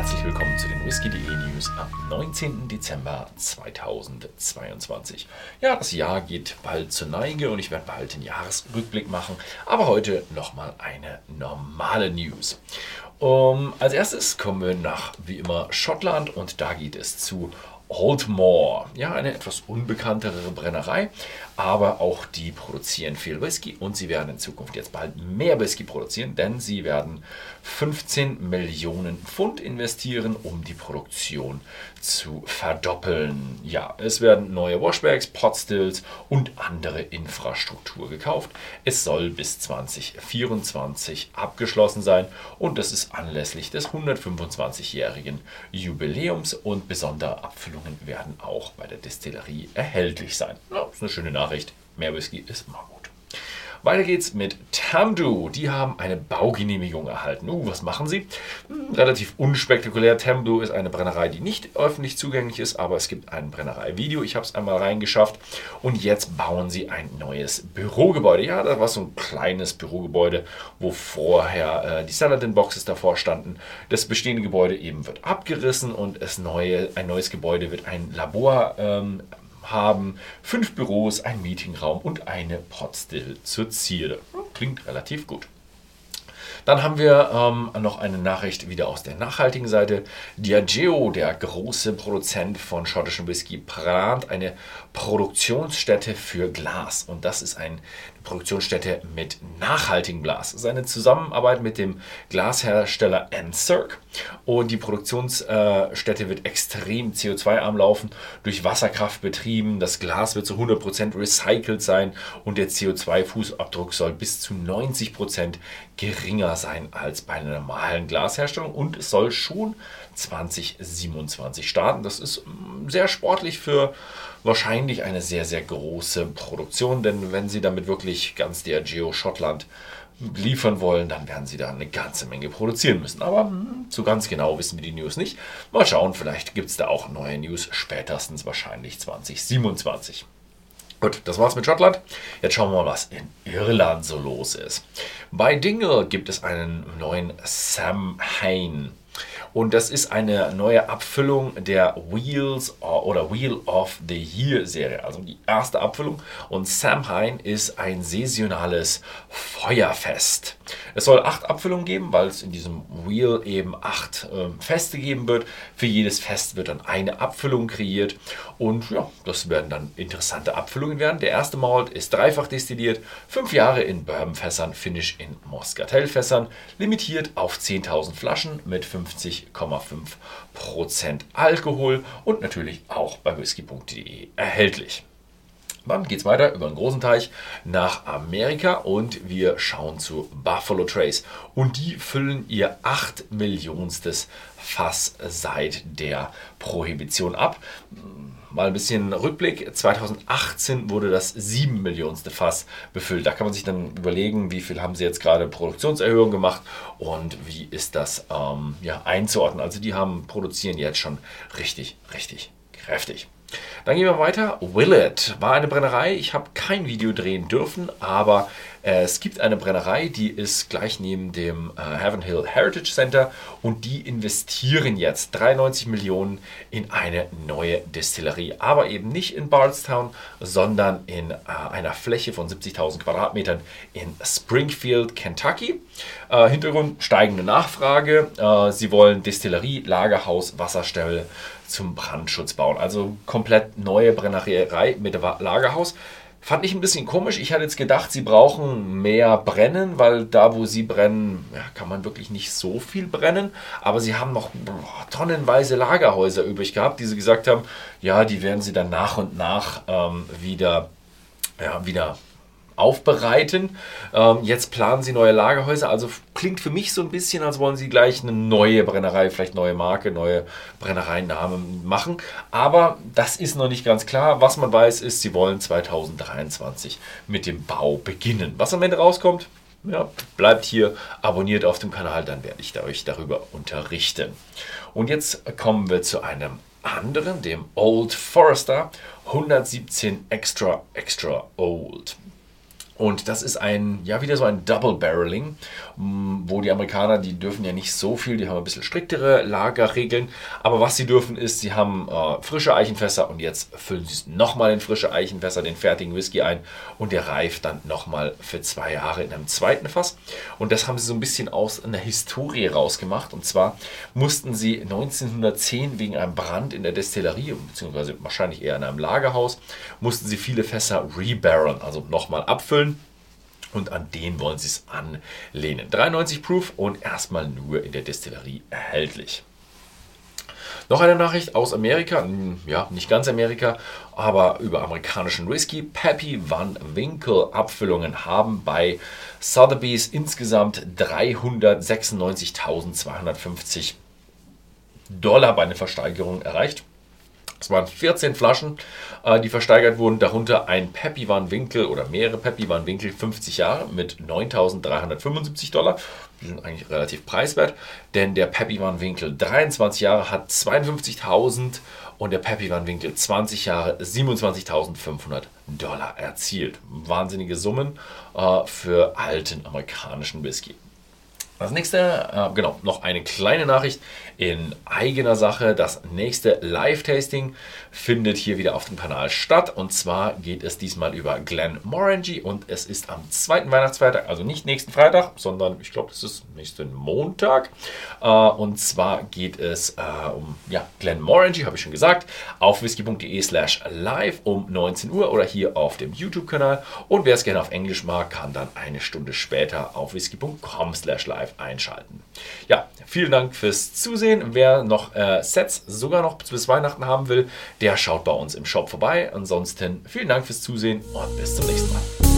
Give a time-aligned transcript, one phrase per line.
[0.00, 2.68] herzlich willkommen zu den Whisky.de News am 19.
[2.68, 5.28] Dezember 2022.
[5.60, 9.36] Ja, das Jahr geht bald zur Neige und ich werde bald den Jahresrückblick machen,
[9.66, 12.62] aber heute nochmal eine normale News.
[13.18, 17.52] Um, als erstes kommen wir nach, wie immer, Schottland und da geht es zu
[17.90, 18.86] Oldmore.
[18.94, 21.10] Ja, eine etwas unbekanntere Brennerei,
[21.60, 25.84] aber auch die produzieren viel Whisky und sie werden in Zukunft jetzt bald mehr Whisky
[25.84, 27.22] produzieren, denn sie werden
[27.62, 31.60] 15 Millionen Pfund investieren, um die Produktion
[32.00, 33.60] zu verdoppeln.
[33.62, 38.50] Ja, es werden neue Washbacks, Potstills und andere Infrastruktur gekauft.
[38.86, 42.26] Es soll bis 2024 abgeschlossen sein
[42.58, 45.40] und das ist anlässlich des 125-jährigen
[45.72, 50.56] Jubiläums und besondere Abfüllungen werden auch bei der Destillerie erhältlich sein.
[50.70, 51.49] Ja, ist eine schöne Nachricht.
[51.96, 53.10] Mehr Whisky ist immer gut.
[53.82, 55.48] Weiter geht's mit Tamdu.
[55.48, 57.48] Die haben eine Baugenehmigung erhalten.
[57.48, 58.26] Uh, was machen sie?
[58.68, 60.18] Hm, relativ unspektakulär.
[60.18, 64.22] Tamdu ist eine Brennerei, die nicht öffentlich zugänglich ist, aber es gibt ein Brennerei-Video.
[64.22, 65.38] Ich habe es einmal reingeschafft.
[65.80, 68.44] Und jetzt bauen sie ein neues Bürogebäude.
[68.44, 70.44] Ja, das war so ein kleines Bürogebäude,
[70.78, 73.56] wo vorher äh, die Saladin-Boxes davor standen.
[73.88, 79.22] Das bestehende Gebäude eben wird abgerissen und neue, ein neues Gebäude wird ein Labor ähm,
[79.70, 84.20] haben fünf Büros, ein Meetingraum und eine Potstill zur Zierde.
[84.54, 85.46] Klingt relativ gut.
[86.64, 90.04] Dann haben wir ähm, noch eine Nachricht wieder aus der nachhaltigen Seite.
[90.36, 94.52] Diageo, der große Produzent von schottischem Whisky, plant eine
[94.92, 97.04] Produktionsstätte für Glas.
[97.04, 97.78] Und das ist eine
[98.24, 100.50] Produktionsstätte mit nachhaltigem Glas.
[100.50, 103.98] Seine Zusammenarbeit mit dem Glashersteller Encirc.
[104.44, 108.10] Und die Produktionsstätte wird extrem CO2-arm laufen,
[108.42, 109.80] durch Wasserkraft betrieben.
[109.80, 112.12] Das Glas wird zu 100% recycelt sein
[112.44, 115.54] und der CO2-Fußabdruck soll bis zu 90%
[115.96, 118.74] geringer sein als bei einer normalen Glasherstellung.
[118.74, 119.76] Und es soll schon
[120.14, 122.02] 2027 starten.
[122.02, 123.94] Das ist mm, sehr sportlich für
[124.42, 129.66] wahrscheinlich eine sehr, sehr große Produktion, denn wenn Sie damit wirklich ganz der Geo Schottland
[130.34, 133.22] liefern wollen, dann werden sie da eine ganze Menge produzieren müssen.
[133.22, 135.38] Aber hm, so ganz genau wissen wir die News nicht.
[135.72, 140.26] Mal schauen, vielleicht gibt es da auch neue News, spätestens wahrscheinlich 2027.
[141.00, 141.98] Gut, das war's mit Schottland.
[142.42, 144.84] Jetzt schauen wir mal, was in Irland so los ist.
[145.30, 148.92] Bei Dingle gibt es einen neuen Sam Hain.
[149.52, 155.20] Und das ist eine neue Abfüllung der Wheels oder Wheel of the Year Serie, also
[155.20, 156.22] die erste Abfüllung.
[156.48, 160.56] Und Samhain ist ein saisonales Feuerfest.
[160.94, 165.28] Es soll acht Abfüllungen geben, weil es in diesem Wheel eben acht äh, Feste geben
[165.28, 165.46] wird.
[165.76, 168.16] Für jedes Fest wird dann eine Abfüllung kreiert.
[168.58, 171.20] Und ja, das werden dann interessante Abfüllungen werden.
[171.20, 176.48] Der erste Malt ist dreifach destilliert, fünf Jahre in Bourbonfässern, Finish in Moscatel-Fässern,
[176.78, 185.04] limitiert auf 10.000 Flaschen mit 50 50,5% Alkohol und natürlich auch bei whisky.de erhältlich.
[185.92, 187.30] Dann geht es weiter über einen großen Teich
[187.64, 191.24] nach Amerika und wir schauen zu Buffalo Trace.
[191.54, 197.58] Und die füllen ihr 8 Millionstes Fass seit der Prohibition ab
[198.50, 199.74] mal ein bisschen Rückblick.
[199.74, 203.26] 2018 wurde das 7 Millionste Fass befüllt.
[203.26, 206.62] Da kann man sich dann überlegen, wie viel haben sie jetzt gerade Produktionserhöhung gemacht
[206.98, 209.60] und wie ist das ähm, ja, einzuordnen.
[209.60, 211.18] Also die haben produzieren jetzt schon
[211.58, 213.28] richtig, richtig kräftig.
[213.84, 214.58] Dann gehen wir weiter.
[214.60, 216.14] Willet war eine Brennerei.
[216.14, 218.50] Ich habe kein Video drehen dürfen, aber
[218.82, 223.30] es gibt eine Brennerei, die ist gleich neben dem äh, Heaven Hill Heritage Center
[223.62, 226.38] und die investieren jetzt 93 Millionen
[226.70, 228.54] in eine neue Destillerie.
[228.58, 231.36] Aber eben nicht in Bardstown, sondern in äh,
[231.70, 233.60] einer Fläche von 70.000 Quadratmetern
[233.92, 235.80] in Springfield, Kentucky.
[236.30, 238.28] Äh, Hintergrund steigende Nachfrage.
[238.38, 241.26] Äh, sie wollen Destillerie, Lagerhaus, Wasserstelle
[241.66, 242.76] zum Brandschutz bauen.
[242.78, 245.94] Also komplett neue Brennerei mit Lagerhaus.
[246.42, 247.38] Fand ich ein bisschen komisch.
[247.38, 251.88] Ich hatte jetzt gedacht, sie brauchen mehr Brennen, weil da, wo sie brennen, ja, kann
[251.88, 253.50] man wirklich nicht so viel brennen.
[253.82, 257.62] Aber sie haben noch boah, tonnenweise Lagerhäuser übrig gehabt, die sie gesagt haben,
[258.00, 260.88] ja, die werden sie dann nach und nach ähm, wieder,
[261.60, 262.16] ja, wieder
[262.80, 263.76] aufbereiten.
[264.12, 265.88] Ähm, jetzt planen sie neue Lagerhäuser.
[265.88, 269.54] Also klingt für mich so ein bisschen, als wollen sie gleich eine neue Brennerei, vielleicht
[269.54, 270.46] neue Marke, neue
[270.80, 272.16] Brennereinamen machen.
[272.50, 274.40] Aber das ist noch nicht ganz klar.
[274.40, 278.54] Was man weiß, ist, sie wollen 2023 mit dem Bau beginnen.
[278.56, 279.46] Was am Ende rauskommt,
[279.84, 284.32] ja, bleibt hier abonniert auf dem Kanal, dann werde ich euch darüber unterrichten.
[284.92, 288.90] Und jetzt kommen wir zu einem anderen, dem Old Forester
[289.26, 292.16] 117 Extra Extra Old.
[293.00, 295.56] Und das ist ein, ja, wieder so ein Double Barreling,
[295.96, 299.40] mm, wo die Amerikaner, die dürfen ja nicht so viel, die haben ein bisschen striktere
[299.42, 300.28] Lagerregeln.
[300.62, 304.26] Aber was sie dürfen, ist, sie haben äh, frische Eichenfässer und jetzt füllen sie es
[304.26, 306.60] nochmal in frische Eichenfässer, den fertigen Whisky ein
[306.98, 310.18] und der reift dann nochmal für zwei Jahre in einem zweiten Fass.
[310.58, 313.32] Und das haben sie so ein bisschen aus einer Historie rausgemacht.
[313.32, 313.78] Und zwar
[314.12, 319.58] mussten sie 1910 wegen einem Brand in der Destillerie, beziehungsweise wahrscheinlich eher in einem Lagerhaus,
[320.02, 322.89] mussten sie viele Fässer rebarreln, also nochmal abfüllen
[323.72, 325.90] und an den wollen sie es anlehnen.
[325.90, 329.44] 93 Proof und erstmal nur in der Destillerie erhältlich.
[330.88, 333.78] Noch eine Nachricht aus Amerika, hm, ja, nicht ganz Amerika,
[334.16, 335.82] aber über amerikanischen Whisky.
[335.82, 338.98] Pappy Van Winkle Abfüllungen haben bei
[339.38, 343.94] Sotheby's insgesamt 396.250
[345.08, 346.82] Dollar bei einer Versteigerung erreicht.
[347.60, 348.78] Es waren 14 Flaschen,
[349.22, 353.58] äh, die versteigert wurden, darunter ein Peppy Van Winkel oder mehrere Peppy Van Winkel 50
[353.58, 355.98] Jahre mit 9.375 Dollar.
[356.40, 357.74] Die sind eigentlich relativ preiswert,
[358.14, 361.80] denn der Peppy Van Winkel 23 Jahre hat 52.000
[362.16, 366.78] und der Peppy Van Winkel 20 Jahre 27.500 Dollar erzielt.
[366.88, 367.98] Wahnsinnige Summen
[368.34, 370.74] äh, für alten amerikanischen Whisky.
[371.60, 374.00] Das nächste, äh, genau, noch eine kleine Nachricht
[374.38, 375.74] in eigener Sache.
[375.74, 377.54] Das nächste Live-Tasting
[377.90, 379.76] findet hier wieder auf dem Kanal statt.
[379.76, 384.42] Und zwar geht es diesmal über Glen Morangy und es ist am zweiten Weihnachtsfeiertag, also
[384.42, 387.68] nicht nächsten Freitag, sondern ich glaube, das ist nächsten Montag.
[388.22, 392.26] Äh, und zwar geht es äh, um ja, Glen Morangy, habe ich schon gesagt,
[392.58, 396.82] auf whisky.de slash live um 19 Uhr oder hier auf dem YouTube-Kanal.
[397.08, 401.26] Und wer es gerne auf Englisch mag, kann dann eine Stunde später auf whisky.com slash
[401.26, 402.22] live live einschalten.
[402.68, 404.54] Ja, vielen Dank fürs Zusehen.
[404.54, 407.48] Wer noch äh, Sets sogar noch bis Weihnachten haben will,
[407.80, 409.32] der schaut bei uns im Shop vorbei.
[409.32, 412.29] Ansonsten vielen Dank fürs Zusehen und bis zum nächsten Mal.